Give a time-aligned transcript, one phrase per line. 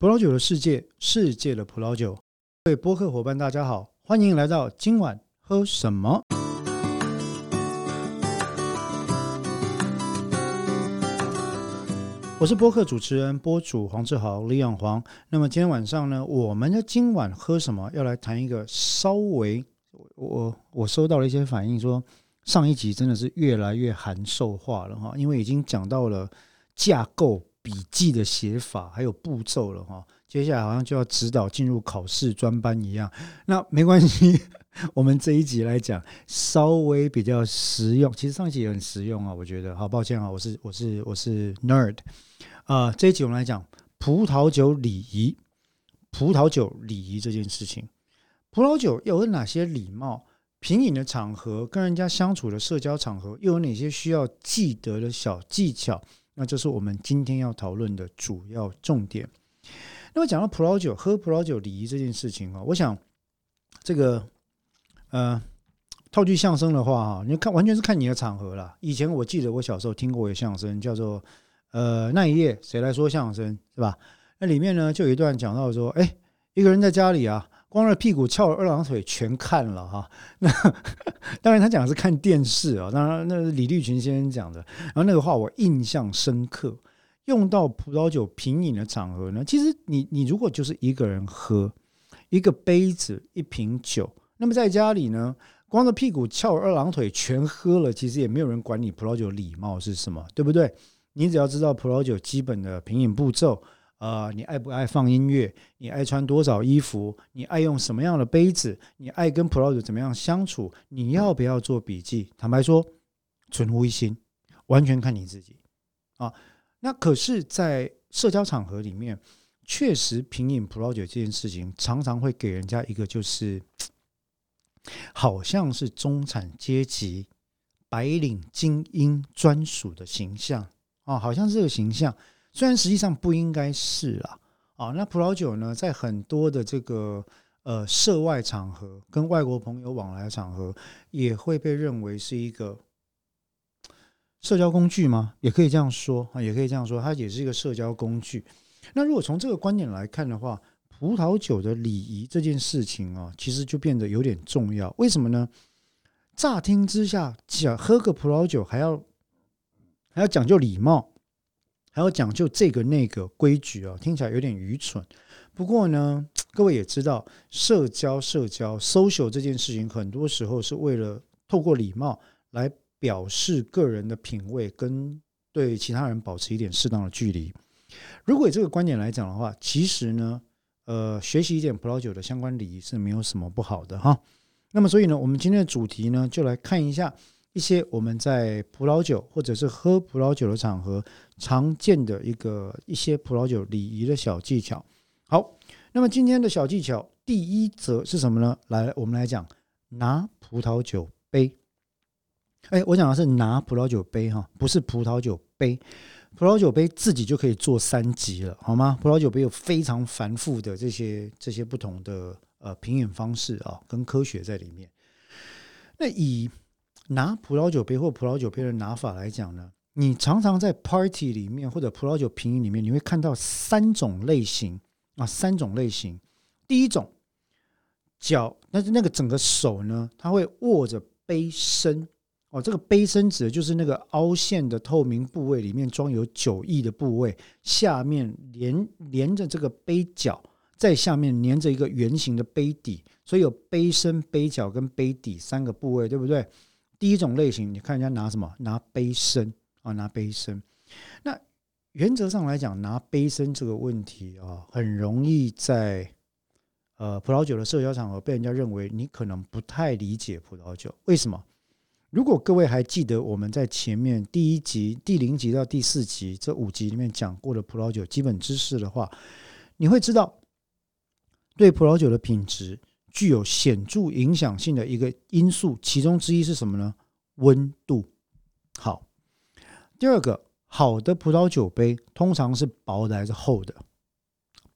[0.00, 2.16] 葡萄酒的世界，世界的葡萄酒。
[2.64, 6.22] 各位播客伙伴，大家好，欢迎来到今晚喝什么。
[12.38, 15.04] 我是播客主持人、播主黄志豪李养黄。
[15.28, 17.90] 那么今天晚上呢，我们的今晚喝什么？
[17.92, 19.62] 要来谈一个稍微
[20.14, 22.02] 我我收到了一些反应，说
[22.46, 26.26] 上一集真的是越来越函授化了哈，因为已经讲到了
[26.74, 27.42] 架构。
[27.62, 33.10] 笔记的写法还有步骤了哈，接下来好像就要指导进入考试专班一样。
[33.46, 34.40] 那没关系，
[34.94, 38.12] 我们这一集来讲稍微比较实用。
[38.12, 39.76] 其实上一集也很实用啊，我觉得。
[39.76, 41.98] 好抱歉啊，我是我是我是 nerd
[42.64, 42.90] 啊。
[42.92, 43.64] 这一集我们来讲
[43.98, 45.36] 葡萄酒礼仪，
[46.10, 47.88] 葡萄酒礼仪这件事情。
[48.50, 50.26] 葡萄酒有哪些礼貌？
[50.60, 56.02] 品饮的场合，跟人家相处的社交场合，又有哪些需要记得的小技巧？
[56.40, 59.28] 那这是我们今天要讨论的主要重点。
[60.14, 62.96] 那么讲到葡萄酒，喝葡萄酒礼仪这件事情啊，我想
[63.82, 64.26] 这个
[65.10, 65.42] 呃，
[66.10, 68.74] 套句相声的话哈，你看完全是看你的场合了。
[68.80, 71.22] 以前我记得我小时候听过一个相声，叫做
[71.72, 73.98] 呃那一夜谁来说相声是吧？
[74.38, 76.16] 那里面呢就有一段讲到说，哎，
[76.54, 77.46] 一个人在家里啊。
[77.68, 80.50] 光着屁股翘着二郎腿全看了哈， 那
[81.42, 84.64] 当然他讲的是看电视啊，当然那是李立群先生讲的。
[84.78, 86.76] 然后那个话我印象深刻，
[87.24, 91.72] 用到葡萄酒品饮的场合呢，其实你你如果就是一个人喝
[92.28, 95.34] 一个杯子一瓶酒，那么在家里呢，
[95.68, 100.72] 光着屁股翘二郎腿全喝了，其实也没有人管你葡萄酒礼貌是什么，对不对？
[101.12, 103.62] 你只要知道葡萄酒基本的品饮步骤。
[104.00, 105.54] 啊，你爱不爱放音乐？
[105.76, 107.14] 你爱穿多少衣服？
[107.32, 108.78] 你爱用什么样的杯子？
[108.96, 110.72] 你爱跟葡萄酒怎么样相处？
[110.88, 112.32] 你要不要做笔记？
[112.38, 112.82] 坦白说，
[113.50, 114.16] 纯乎一心，
[114.68, 115.54] 完全看你自己
[116.16, 116.32] 啊。
[116.80, 119.18] 那可是，在社交场合里面，
[119.66, 123.60] 确实品饮葡萄酒这件事情，常常会给人家一个就是，
[125.12, 127.26] 好像是中产阶级
[127.90, 130.66] 白领精英专属的形象
[131.04, 132.16] 啊，好像是这个形象。
[132.52, 134.38] 虽然实际上不应该是啦，
[134.76, 137.24] 啊，那葡萄酒呢，在很多的这个
[137.62, 140.74] 呃涉外场合，跟外国朋友往来场合，
[141.10, 142.78] 也会被认为是一个
[144.40, 145.34] 社交工具吗？
[145.40, 148.44] 也可以这样说啊，也可以这样说，它也是一个社交工具。
[148.94, 154.92] 那如果从这个观点来看的话，葡萄酒的礼仪这件事情啊，其实就变得有点重要。
[154.98, 155.48] 为什么呢？
[156.34, 159.00] 乍听之下，讲喝个葡萄酒还要
[160.08, 161.10] 还要讲究礼貌。
[161.90, 165.04] 还要讲究这个那个规矩啊，听起来有点愚蠢。
[165.54, 172.18] 不过呢，各位也知道，社交、社交、social 这件事情，很多时候是为了透过礼貌
[172.52, 175.20] 来表示个人的品味，跟
[175.52, 177.52] 对其他人保持一点适当的距离。
[178.24, 180.40] 如果以这个观点来讲的话，其实呢，
[180.84, 184.18] 呃，学习一点葡萄酒的相关礼仪是没有什么不好的哈。
[184.70, 187.12] 那么，所以呢，我们今天的主题呢，就来看一下。
[187.52, 191.04] 一些我们在葡萄酒或者是喝葡萄酒的场合
[191.38, 194.84] 常见的一个一些葡萄酒礼仪的小技巧。
[195.28, 195.58] 好，
[195.92, 198.56] 那么今天的小技巧第一则是什么呢？
[198.68, 199.46] 来，我们来讲
[199.88, 201.52] 拿葡萄酒杯。
[202.68, 205.78] 哎，我讲的是拿葡萄酒杯哈，不是葡萄酒杯。
[206.36, 208.96] 葡萄酒杯自己就可以做三级了，好吗？
[209.02, 214.88] 葡萄酒杯有非常繁复的这些这些不同的呃品饮方式啊，跟科学在里面。
[215.98, 216.48] 那以
[217.10, 224.80] 拿葡萄酒杯或葡萄酒杯的拿法来讲呢，你常常在 party 里面或者葡萄酒品饮里面，你会看到三种类型
[225.16, 226.20] 啊，三种类型。
[226.68, 227.10] 第一种，
[228.20, 232.06] 脚，但是那个整个手呢，它会握着杯身
[232.50, 240.40] 哦，这个杯身指的就是那个凹陷的透明部位，里面装有酒液的部位，下面连连着这个杯角，
[240.76, 246.46] 在下面连着一个圆形的杯底，所以有杯身、杯角跟杯底三个部位，对不对？
[247.00, 248.54] 第一种类型，你看人家拿什么？
[248.58, 250.62] 拿杯身啊，拿杯身。
[251.22, 251.36] 那
[251.92, 256.12] 原则上来讲，拿杯身这个问题啊，很容易在
[256.98, 260.94] 呃葡萄酒的社交场合被人家认为你可能不太理解葡萄酒。
[261.06, 261.42] 为什么？
[262.10, 269.10] 如果各位还记得我们在前面第一集、第零集到第四集这五集里面讲过的葡萄酒基本知识的话，
[269.78, 270.38] 你会知道
[271.56, 272.78] 对葡萄酒的品质。
[273.10, 276.94] 具有显著影响性的一个因素，其中之一是什么呢？
[277.36, 278.04] 温度。
[278.78, 279.06] 好，
[279.98, 283.74] 第二个，好的葡萄酒杯通常是薄的还是厚的？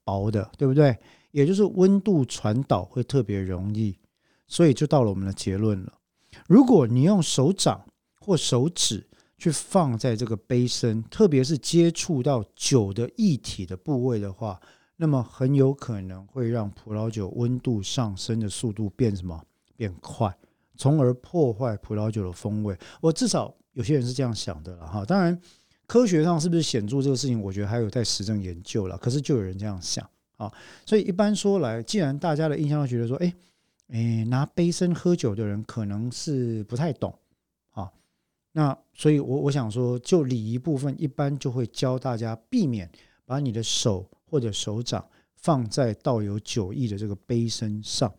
[0.03, 0.97] 薄的，对不对？
[1.31, 3.97] 也就是温度传导会特别容易，
[4.47, 5.93] 所以就到了我们的结论了。
[6.47, 7.85] 如果你用手掌
[8.19, 14.61] 或手指去放在这个杯身，特别是接触到酒的液体的部位的话，
[14.97, 19.43] 那么很有可能会让葡萄酒温度上升的速度变什么？
[19.75, 20.33] 变快，
[20.77, 22.77] 从而破坏葡萄酒的风味。
[23.01, 25.03] 我至少有些人是这样想的了哈。
[25.03, 25.37] 当然，
[25.85, 28.97] 科学上是不是显著这个事情，我觉得还有待实证研究了。
[28.97, 30.49] 可是就有人这样想啊。
[30.85, 33.33] 所以一般说来，既然大家的印象都觉得说，哎
[33.89, 37.13] 哎，拿杯身喝酒的人可能是不太懂
[37.71, 37.91] 啊。
[38.53, 42.89] 那所以，我我想说，就礼仪部分，一般就会教大家避免
[43.25, 44.09] 把你的手。
[44.35, 48.13] 或者手掌放在倒有酒意的这个杯身上，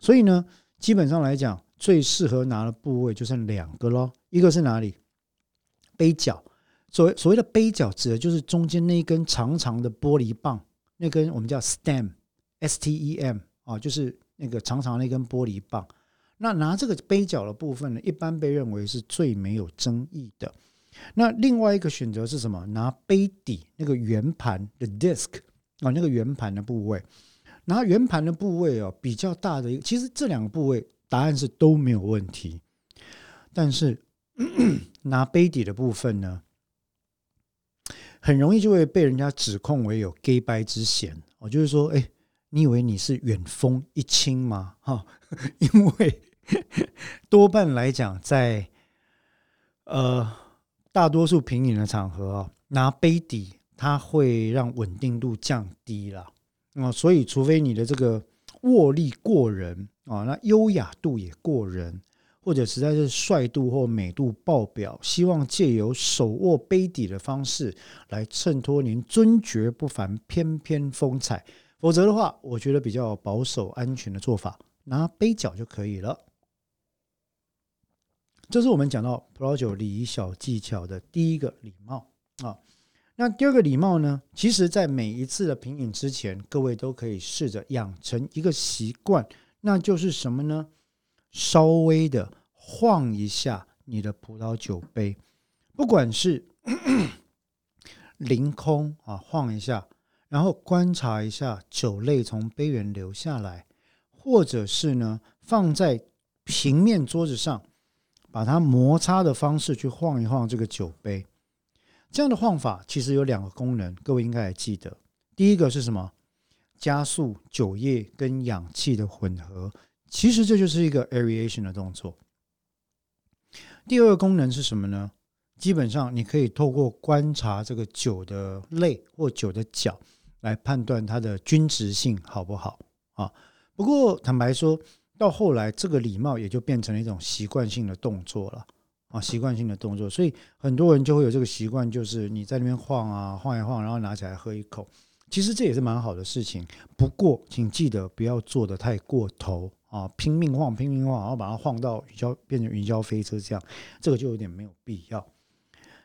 [0.00, 0.44] 所以呢，
[0.80, 4.12] 基本上来讲，最适合拿的部位就剩两个咯。
[4.30, 4.96] 一个是哪里？
[5.96, 6.42] 杯角。
[6.90, 10.60] 所谓所谓的杯角，指的就是中间那一根长长的玻璃棒，
[10.96, 15.86] 那根我们叫 stem，s t e m 啊，就是那个长长的那根玻璃棒。
[16.38, 20.52] 那拿这个杯角的部分呢，一般被认为是最没有争议的。
[21.14, 22.66] 那另外一个选择是什么？
[22.66, 25.28] 拿杯底那个圆盘的 disc。
[25.80, 27.02] 啊，那个圆盘的部位，
[27.64, 32.60] 拿圆盘的部位哦，比较大的一个，其实这两个部位答案是都没有问题，
[33.52, 34.02] 但是
[35.02, 36.42] 拿杯底的部分呢，
[38.20, 41.16] 很容易就会被人家指控为有 gay 白之嫌。
[41.38, 42.10] 我就是说，哎，
[42.50, 44.76] 你以为你是远风一清吗？
[44.80, 45.04] 哈，
[45.58, 46.20] 因为
[47.28, 48.68] 多半来讲，在
[49.84, 50.30] 呃
[50.92, 53.59] 大多数平饮的场合啊，拿杯底。
[53.80, 56.30] 它会让稳定度降低了
[56.74, 58.22] 啊，所以除非你的这个
[58.64, 61.98] 握力过人啊，那优雅度也过人，
[62.42, 67.74] 或者实在是帅度或美度爆表，希望借由手握杯底的方式
[68.10, 71.42] 来衬托您尊爵不凡、翩翩风采，
[71.78, 76.18] 否则的话，我觉得比较保守安全的做法，拿杯角就可以了。
[78.50, 82.06] 这是我们讲到葡萄酒礼仪小技巧的第一个礼貌
[82.42, 82.58] 啊。
[83.20, 84.22] 那第二个礼貌呢？
[84.32, 89.28] 其实，在每一次的品饮之前，各位都可以试着养成一个习惯，
[89.60, 90.68] 那就是什么呢？
[91.30, 95.18] 稍微的晃一下你的葡萄酒杯，
[95.76, 96.42] 不管是
[98.16, 99.86] 凌空啊晃一下，
[100.30, 103.66] 然后观察一下酒类从杯缘流下来，
[104.10, 106.02] 或者是呢放在
[106.44, 107.62] 平面桌子上，
[108.32, 111.26] 把它摩擦的方式去晃一晃这个酒杯。
[112.10, 114.96] 这样的晃法其实有两个功能，各位应该还记得。
[115.36, 116.12] 第一个是什么？
[116.78, 119.70] 加速酒液跟氧气的混合，
[120.08, 122.16] 其实这就是一个 aeration 的动作。
[123.86, 125.10] 第二个功能是什么呢？
[125.58, 130.00] 基本上你可以透过观察这个酒的泪或酒的角
[130.40, 132.78] 来判断它的均值性好不好
[133.12, 133.30] 啊。
[133.74, 134.80] 不过坦白说，
[135.18, 138.66] 到后来这个礼貌也就变成了一种习惯性的动作了。
[139.10, 144.88] 啊，习惯性的动作，所以很多人就会有这个习惯，就是你在那边晃啊，晃一晃，然后拿起来喝一口。
[145.28, 146.64] 其实这也是蛮好的事情，
[146.96, 153.62] 不过请记得不要做的太过头啊，拼命晃，拼命晃，然后把它晃到云霄变成云霄飞车这样，
[154.00, 155.26] 这个就有点没有必要。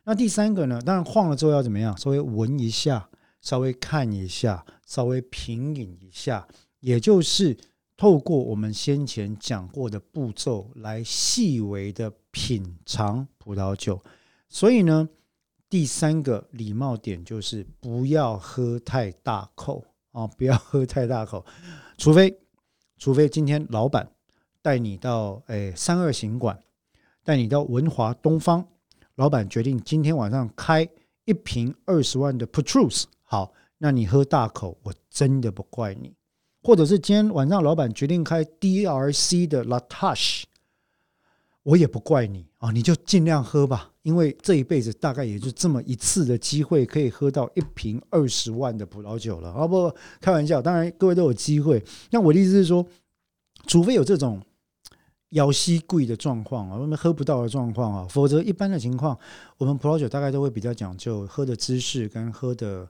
[0.03, 0.81] 那第三个呢？
[0.81, 1.95] 当然晃了之后要怎么样？
[1.97, 3.09] 稍微闻一下，
[3.41, 6.47] 稍微看一下，稍微品饮一下，
[6.79, 7.55] 也就是。
[7.97, 14.01] 透过我们先前讲过的步骤来细微的品尝葡萄酒，
[14.49, 15.09] 所以呢，
[15.69, 19.83] 第三个礼貌点就是不要喝太大口。
[20.15, 21.45] 啊，不要喝太大口，
[21.97, 22.33] 除非
[22.97, 24.09] 除非今天老板
[24.61, 26.57] 带你到哎三二行馆，
[27.21, 28.65] 带你到文华东方，
[29.15, 30.87] 老板决定今天晚上开
[31.25, 36.13] 一瓶二十万的 Petrus，好，那你喝大口，我真的不怪你。
[36.65, 40.45] 或者是今天晚上老板决定开 DRC 的 Latash，
[41.61, 49.67] 我也不怪你啊，你就尽量喝吧，因为这一辈子大概也就这么一次的机会，可以喝到一瓶二十万的葡萄酒了啊！
[49.67, 51.83] 不开玩笑，当然各位都有机会。
[52.09, 52.83] 那我的意思是说，
[53.67, 54.41] 除非有这种
[55.29, 59.15] 腰膝贵的状况啊，我们喝不到的状况啊，否则一般的情况，
[59.59, 62.89] 我们葡萄酒大概都会比较讲究喝的姿势跟喝的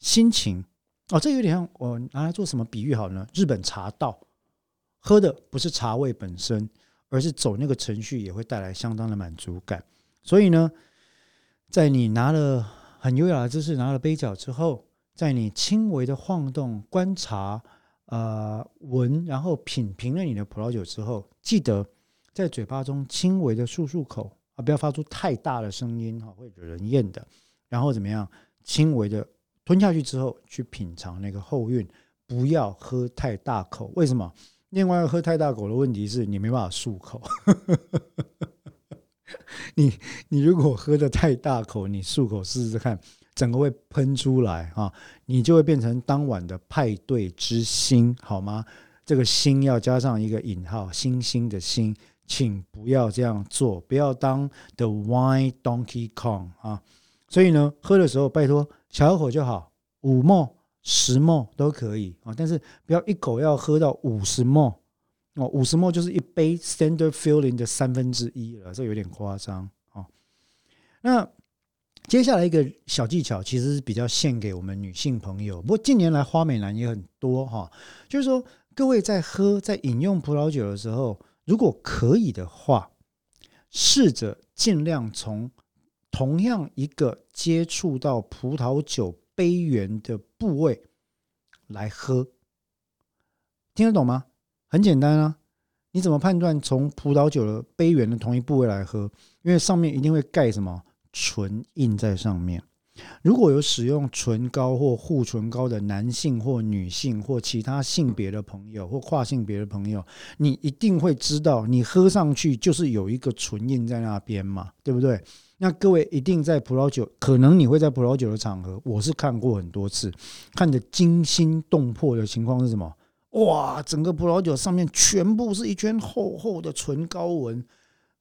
[0.00, 0.64] 心情。
[1.12, 3.26] 哦，这有点像我拿来做什么比喻好呢？
[3.34, 4.18] 日本茶道
[4.98, 6.66] 喝的不是茶味本身，
[7.10, 9.84] 而是走那个程序也会带来相当的满足感。
[10.22, 10.70] 所以呢，
[11.68, 12.66] 在你拿了
[12.98, 17.62] 很优雅的姿势拿了杯角之后，在你轻微的晃动、观察、
[18.06, 21.86] 呃闻，然后品评了你的葡萄酒之后，记得
[22.32, 27.22] 在嘴巴中轻微的漱漱口啊，不要发出太大的声音哈，会惹人厌的。
[27.68, 28.26] 然后怎么样，
[28.64, 29.28] 轻微的。
[29.64, 31.86] 吞下去之后，去品尝那个后韵，
[32.26, 33.92] 不要喝太大口。
[33.94, 34.32] 为什么？
[34.70, 37.20] 另外，喝太大口的问题是你没办法漱口。
[39.74, 39.92] 你
[40.28, 42.98] 你如果喝的太大口，你漱口试试看，
[43.34, 44.92] 整个会喷出来啊，
[45.26, 48.64] 你就会变成当晚的派对之星，好吗？
[49.04, 51.94] 这个“星”要加上一个引号，星星的“星”，
[52.26, 56.80] 请不要这样做，不要当 The Wine Donkey Kong 啊！
[57.32, 59.72] 所以呢，喝的时候拜托小口就好，
[60.02, 64.66] 五沫、十沫都可以啊，但是不要一口要喝到五十沫
[65.36, 70.04] 哦，五十沫就是一杯 Standard Filling 的三分之一了，这有点夸张啊。
[71.00, 71.26] 那
[72.06, 77.72] 接下来一个小技巧，其实是比较献给我们女性朋友，不过近年来花美男也很多哈，
[78.08, 78.44] 就是说。
[78.74, 82.90] 各位在喝、在饮用葡萄酒的时候，如果可以的话，
[83.68, 85.50] 试着尽量从
[86.12, 90.80] 同样一个接触到葡萄酒杯缘的部位
[91.66, 92.24] 来喝，
[93.74, 94.26] 听得懂吗？
[94.68, 95.38] 很简单啊，
[95.90, 99.10] 你怎么判断从葡萄酒的杯缘的同一部位来喝？
[99.40, 100.80] 因为上面一定会盖什么
[101.12, 102.62] 唇印在上面。
[103.22, 110.04] 如果有使用唇膏或护唇膏的男性或女性或其他性别的朋友或跨性别的朋友，
[110.36, 115.22] 你一定会知道，你喝上去就是有一个唇印在那边嘛，对不对？
[115.58, 120.12] 那各位一定在葡萄酒，可能你会在葡萄酒的场合，我是看过很多次，
[120.54, 122.92] 看得惊心动魄的情况是什么？
[123.30, 127.64] 哇，整个葡萄酒上面全部是一圈厚厚的唇膏纹，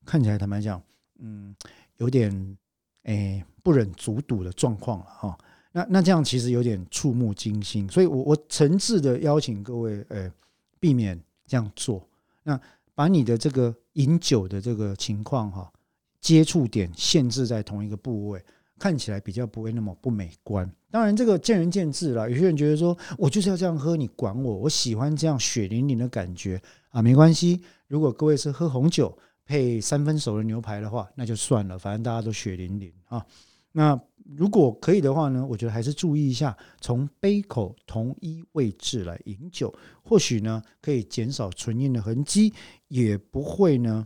[0.06, 0.82] 看起来坦白讲，
[1.20, 1.54] 嗯，
[1.98, 2.58] 有点。
[3.04, 5.38] 哎，不忍卒睹的状况了哈。
[5.72, 10.32] 那那这样其实有点触目惊心，所以我我诚挚的邀请各位，呃，
[10.80, 12.06] 避免这样做。
[12.44, 12.60] 那
[12.94, 15.72] 把你的这个饮酒的这个情况哈，
[16.20, 18.44] 接触点限制在同一个部位，
[18.78, 20.70] 看起来比较不会那么不美观。
[20.90, 24.56] 当然这个见仁见智了，有些人觉得说我就是要这样喝，你管我？
[24.56, 27.62] 我喜欢这样血淋淋的感觉啊，没关系。
[27.88, 29.18] 如果各位是喝红酒。
[29.44, 33.26] 配三分熟的牛排的话，那就算了，反正大家都血淋淋啊。
[33.72, 34.00] 那
[34.38, 39.74] 如果可以的话呢，我觉得还是注意一下，从杯口同一位置来饮酒，
[40.04, 42.54] 或许呢可以减少唇印的痕迹，
[42.88, 44.06] 也不会呢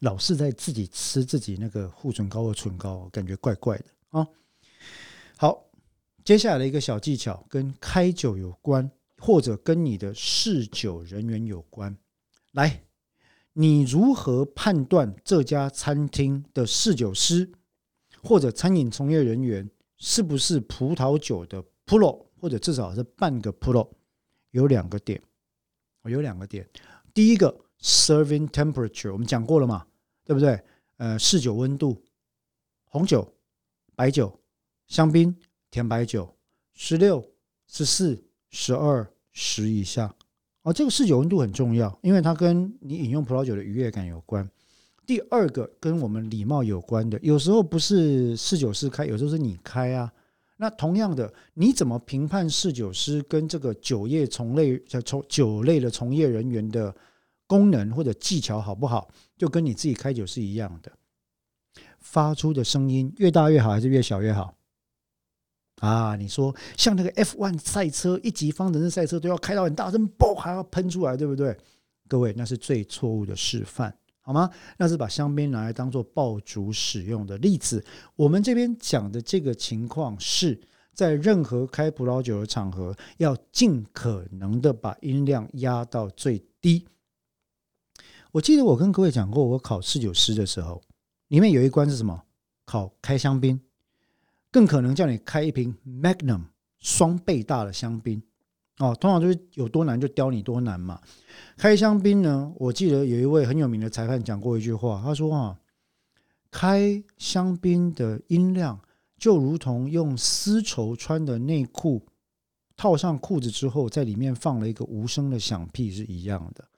[0.00, 4.26] 老是在自己吃自己那个护唇膏或唇膏，感觉怪怪的啊。
[5.36, 5.64] 好，
[6.24, 11.96] 接下来的一个小技巧跟开酒有关，或者跟你的侍酒人员有关，
[12.52, 12.82] 来。
[13.54, 17.52] 你如何判断这家餐厅的侍酒师
[18.22, 23.88] 或者餐饮从业人员是不是葡萄酒的 pro，或者至少是半个 pro？
[24.52, 25.20] 有两个点，
[26.04, 26.68] 有两个点。
[27.12, 29.86] 第一个，serving temperature，我们讲过了嘛，
[30.24, 30.60] 对不对？
[30.98, 32.00] 呃，侍酒温度，
[32.84, 33.34] 红酒、
[33.96, 34.40] 白酒、
[34.86, 35.36] 香槟、
[35.70, 36.36] 甜白酒，
[36.72, 37.24] 十六、
[37.66, 40.14] 十四、十二、十以下。
[40.62, 44.48] 哦，这个试酒温度很重要，因为它跟你饮用葡萄酒的愉悦感有关。
[45.06, 50.12] 第二个跟我们礼貌有关的，有时候不是侍酒师开，有时候是你开啊。
[50.56, 56.94] 那同样的，你怎么评判侍酒师跟这个酒业从类从酒类的从业人员的
[57.48, 60.92] 功能或者技巧好不好，就跟你自己开酒是一样的。
[61.98, 64.54] 发出的声音越大越好，还是越小越好？
[65.80, 71.56] 啊，你说像那个 F1 赛车一级方程式赛车都要开到很大声，嘣还要喷出来，对不对？
[72.06, 74.48] 各位，那是最错误的示范，好吗？
[74.78, 77.84] 那是把香槟拿来当做爆竹使用的例子。
[78.16, 80.60] 我们这边讲的这个情况是
[80.94, 86.86] 在任何开葡萄酒的场合，要尽可能的把音量压到最低。
[88.30, 90.80] 我记得我跟各位讲过，我考侍酒师的时候，
[91.28, 92.22] 里面有一关是什么？
[92.64, 93.60] 考开香槟。
[94.50, 96.42] 更可能叫你开一瓶 Magnum
[96.78, 98.22] 双倍大的香槟
[98.82, 101.00] 哦，通常就是有多难就刁你多难嘛。
[101.56, 105.56] 开香槟呢，我记得有一位很有名的裁判讲过一句话，他说啊，
[106.50, 108.80] 开香槟的音量
[109.16, 112.04] 就如同用丝绸穿的内裤
[112.76, 116.68] 套上裤子之后，在里面放了一个无声的响屁是一样的，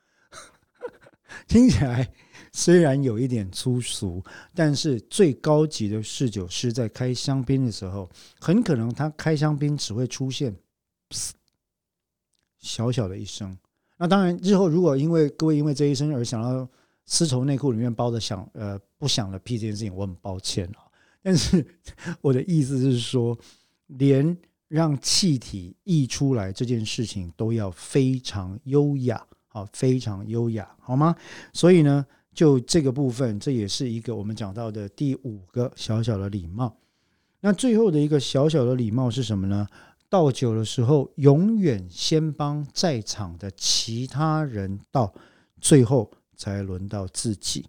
[1.48, 2.12] 听起来。
[2.52, 4.22] 虽然有一点粗俗，
[4.54, 8.08] 但是最高级的侍酒师在开香槟的时候，
[8.38, 10.54] 很可能他开香槟只会出现
[12.64, 13.56] 小小的一声。
[13.98, 16.66] 那当然，日后如果因为各位因为这一声而想到
[17.06, 20.80] 丝绸内裤里面包的响呃不响的屁这件事情，我很抱歉啊。
[21.22, 21.64] 但是
[22.20, 23.38] 我的意思是说，
[23.86, 31.14] 连让气体溢出来这件事情都要非常优雅，好，非常优雅，好吗？
[31.52, 32.04] 所以呢。
[32.34, 36.76] 就这个部分，这也是一个我们讲到的第五个小小的礼貌。
[37.38, 39.64] 那最后的一个小小的礼貌是什么呢？
[40.14, 45.12] 倒酒的时候，永远先帮在场的其他人倒，
[45.60, 47.66] 最后才轮到自己。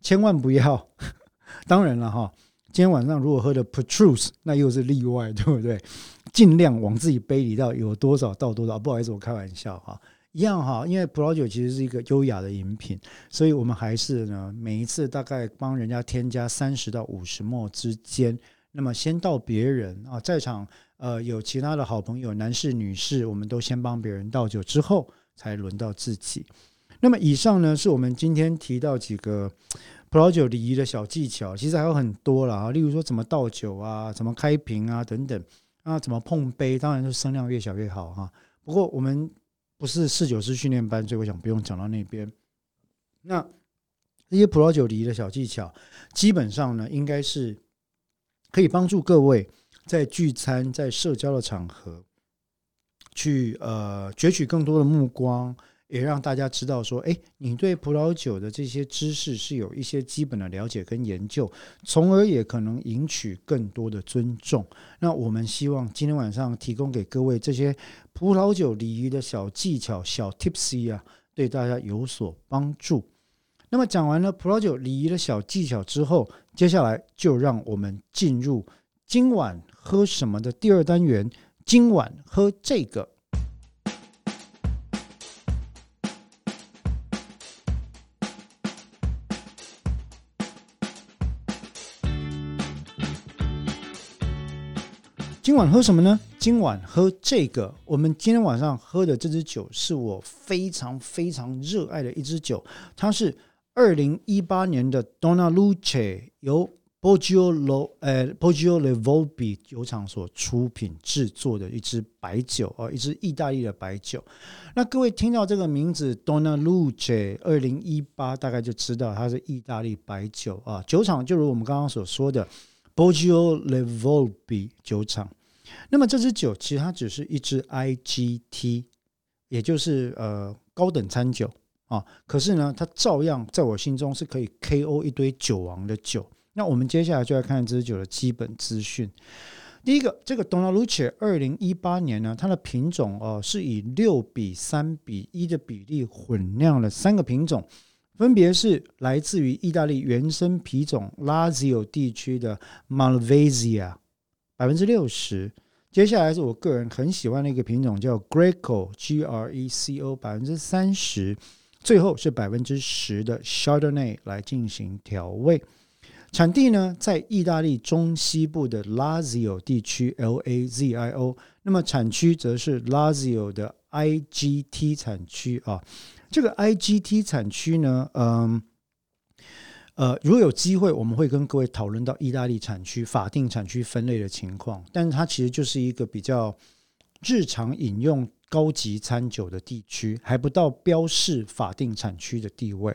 [0.00, 0.88] 千万不要，
[1.68, 2.32] 当然了哈，
[2.72, 5.80] 今天晚上如果喝的 Petrus，那又是例外，对不对？
[6.32, 10.00] 尽量往自己杯里倒有多少倒多少，不好意思，我开玩笑哈。
[10.32, 12.98] 一样哈，因为葡萄酒其实是一个优雅的饮品，
[13.30, 18.36] 所以我们还是呢，每一次大概帮人家添加三十到五十沫之间。
[18.72, 20.66] 那么先到别人啊，在场
[20.98, 26.44] 呃有其他的好朋友，男士女士，我们都先帮别人倒酒之后，才轮到自己。
[27.00, 29.50] 那么以上呢，是我们今天提到几个
[30.08, 35.42] 葡萄酒礼仪的小技巧，其实还有很多了啊，例如说怎么倒酒啊，怎么开瓶啊等等
[35.82, 38.32] 啊，怎么碰杯，当然是声量越小越好哈。
[38.64, 39.30] 不过我们。
[39.78, 42.32] 不是侍酒师训练班，所以我想不用讲到那边。
[43.20, 43.46] 那
[44.30, 45.70] 这些葡萄酒礼仪的小技巧，
[46.14, 47.54] 基本上呢，应该是
[48.50, 49.46] 可以帮助各位
[49.86, 52.04] 在聚餐、在社交的场合，
[53.14, 55.56] 去呃攫取更多的目光。
[55.88, 61.48] 也让大家知道说，哎，你对葡萄酒的这些知识是有一些基本的了解跟研究，
[61.84, 64.66] 从而也可能赢取更多的尊重。
[64.98, 67.72] 那我们希望今天晚上提供给各位这些
[68.12, 73.08] 葡萄酒礼仪的小技巧、小 Tipsy 啊，对大家有所帮助。
[73.68, 78.66] 那么讲完了葡萄酒礼仪的小技巧之后，接下来就让我们进入
[79.08, 81.30] 今晚喝什么的第二单元。
[81.64, 83.08] 今晚喝这个。
[95.40, 96.18] 今晚喝什么呢？
[96.40, 97.72] 今晚喝这个。
[97.84, 102.64] 我们今天晚上喝的这支酒是我非常非常热爱的一支酒，
[102.96, 103.38] 它是
[103.72, 106.68] 二零一八年的 Dona Luce，由
[107.06, 114.20] Poggio Lo 呃 Poggio Le Volpi 酒厂所出品制作的一支白酒哦，一支意大利的白酒。
[114.74, 120.82] 那各位听到这个名字 Donna Luce 二零一八，大概就知道它是意大利白酒啊。
[120.84, 122.44] 酒厂就如我们刚刚所说的
[122.96, 125.30] Poggio Le Volpi 酒厂。
[125.88, 128.82] 那么这支酒其实它只是一支 IGT，
[129.48, 131.48] 也就是呃高等餐酒
[131.86, 132.04] 啊。
[132.26, 136.26] 可是呢，它照样在我心中是可以 KO 一堆酒王的酒。
[136.56, 139.10] 那我们接下来就来看这支酒的基本资讯。
[139.84, 147.62] 第一个，这个 Dona Luce 二零一八年呢，它的品种哦是以六比三比一的比例混酿了三个品种，
[148.14, 153.94] 分别是来自于意大利原生皮种 Lazio 地区的 Malvasia。
[154.56, 155.52] 百分之六十，
[155.92, 161.36] 接下来是我个人很喜欢的一个品种，叫 Greco G R E C O，百分之三十，
[161.80, 165.62] 最后是百分之十的 Chardonnay 来进行调味。
[166.32, 175.82] 产地呢在意大利中西部的 Lazio 地区 L A Z I O，那么产区则是 Lazio 的 I G T 产区啊。
[176.30, 178.62] 这个 I G T 产区呢，嗯。
[179.94, 186.54] 呃，如果有机会，我们会跟各位讨论到意大利产区法定产区分类的情况，但是它其实就是一个比较
[187.26, 192.94] 日常饮用高级餐酒的地区，还不到标示法定产区的地位。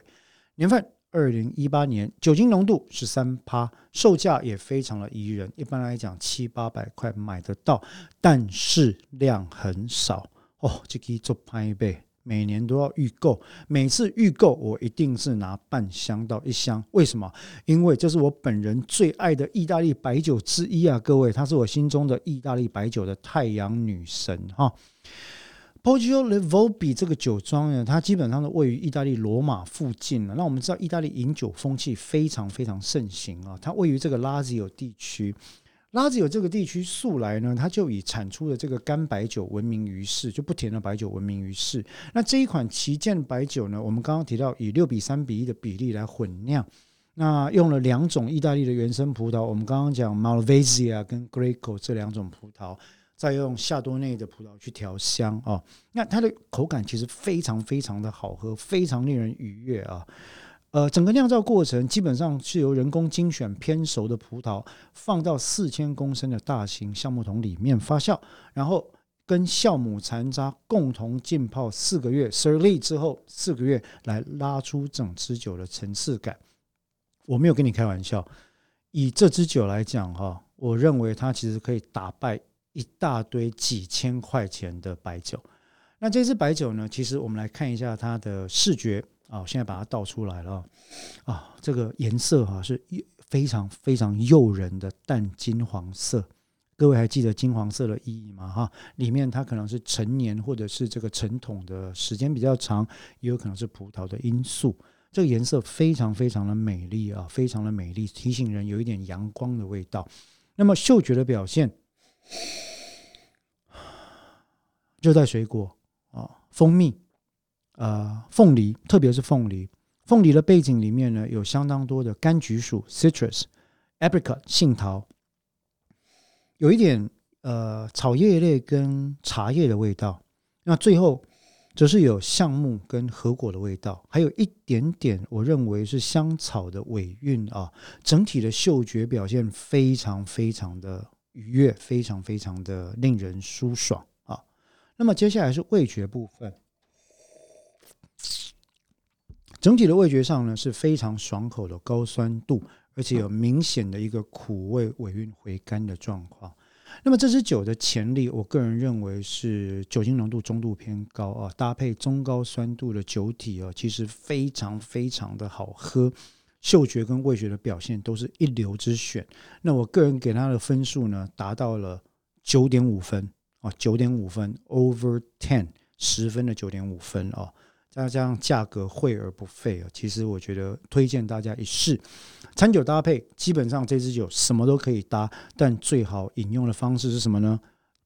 [0.54, 7.82] 年份二零一八年，酒精浓度十三趴，售价也非常的宜人，一般来讲七八百块买得到，
[8.20, 12.02] 但是量很少哦，这可以做拍背。
[12.24, 16.84] 每年都要预购，每次预购我一定是拿半箱到一箱。
[16.92, 17.34] 为什么？
[17.66, 21.00] 因为这是我本人最爱的意大利白酒之一啊！
[21.00, 24.72] 各位，它是我心中的意大利白酒的太阳女神哈。
[25.84, 30.36] Poggio Le Volpi 这个酒庄呢，它基本上是位于意大利罗马附近了。
[30.36, 35.34] 那我们知道，意大利饮酒风气非常非常盛行啊，它位于这个拉吉奥地区。
[35.92, 41.84] 拉兹有这个地区素来呢，它就以产出的这个干白酒闻名于世，就不甜的白酒闻名于世。
[42.14, 46.66] 那这一款旗舰白酒呢，我们刚刚提到以六比三比一的比例来混酿，
[47.16, 52.78] 那用了两种意大利的原生葡萄，我们刚刚讲 Malvasia 跟 Greco 这两种葡萄，
[53.22, 60.04] 再用夏多内的葡萄去调香啊，那它的口感其实非常非常的好喝，非常令人愉悦啊。
[60.72, 68.20] 呃，整个酿造过程基本上是由人工精选偏熟的葡萄放到四千公升的大型橡木桶里面发酵，
[68.56, 68.90] 然后
[69.28, 76.36] 跟酵母残渣共同浸泡四个月 s i r l y 之后四个月来拉出整支酒的层次感。
[77.28, 78.28] 我没有跟你开玩笑，
[78.90, 82.40] 以这支酒来讲哈，我认为它其实可以打败
[82.74, 85.42] 一大堆几千块钱的白酒。
[86.00, 89.04] 那这支白酒呢，其实我们来看一下它的视觉。
[89.28, 90.62] 啊，现在把它倒出来了
[91.24, 91.56] 啊！
[91.62, 92.84] 这个颜色哈是
[93.30, 96.22] 非常非常诱人的淡金黄色。
[96.76, 98.50] 各位还记得金黄色的意义吗？
[98.50, 102.86] 哈，里面它可能是陈年或者是这个陈桶的时间比较长，
[103.22, 104.78] 也有可能是葡萄的因素。
[105.14, 110.06] 这个颜色非常非常的美丽啊，非常的美丽，提醒人有一点阳光的味道。
[110.58, 111.72] 那么嗅觉的表现，
[115.02, 115.76] 热带水果
[116.12, 117.00] 啊，蜂蜜，
[117.74, 119.70] 呃，凤梨，特别是凤梨。
[120.06, 123.44] 凤梨的背景里面呢，有相当多的柑橘树 （citrus）、
[124.00, 125.08] apricot（ 杏桃），
[126.58, 127.10] 有一点
[127.42, 130.22] 呃草叶类跟茶叶的味道。
[130.64, 131.24] 那最后。
[131.74, 137.72] 则是有橡木跟核果的味道，还有一点点，我认为是香草的尾韵啊。
[138.04, 144.44] 整体的嗅觉表现非常非常的愉悦，非常非常的令人舒爽啊。
[144.98, 146.54] 那么接下来是味觉部分，
[149.60, 152.62] 整体的味觉上呢是非常爽口的高酸度，
[152.96, 156.54] 而且有明显的一个苦味尾韵回甘的状况。
[157.04, 166.12] 那么这支酒的潜力，我个人认为是酒精浓度中度偏高啊，搭配中高酸度的酒体啊，其实非常非常的好喝，
[166.62, 169.26] 嗅觉跟味觉的表现都是一流之选。
[169.62, 172.02] 那我个人给它的分数呢，达到了
[172.44, 177.54] 九点五分啊，九点五分，over ten，十分的九点五分哦。
[177.90, 182.00] 再加上价格惠而不费啊，其实我觉得推荐大家一试。
[182.56, 187.60] 餐酒搭配，基本上这支酒什么都可以搭，但最好饮用的方式是什么呢？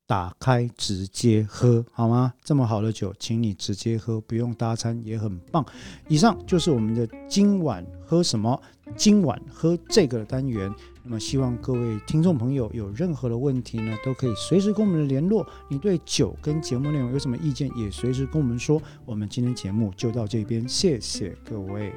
[0.07, 2.33] 打开直接喝，好吗？
[2.43, 5.65] 这么好的酒，请你直接喝，不用搭餐也很棒。
[6.07, 8.61] 以上就是我们的今晚喝什么？
[8.95, 10.71] 今晚喝这个单元。
[11.03, 15.45] 那么，希望各位听众朋友有任何的问题呢，都可以随时跟我们联络。
[15.69, 18.81] 你对酒跟节目内容有什么意见，也随时跟我们说。
[19.05, 21.91] 我们今天节目就到这边，谢谢各位。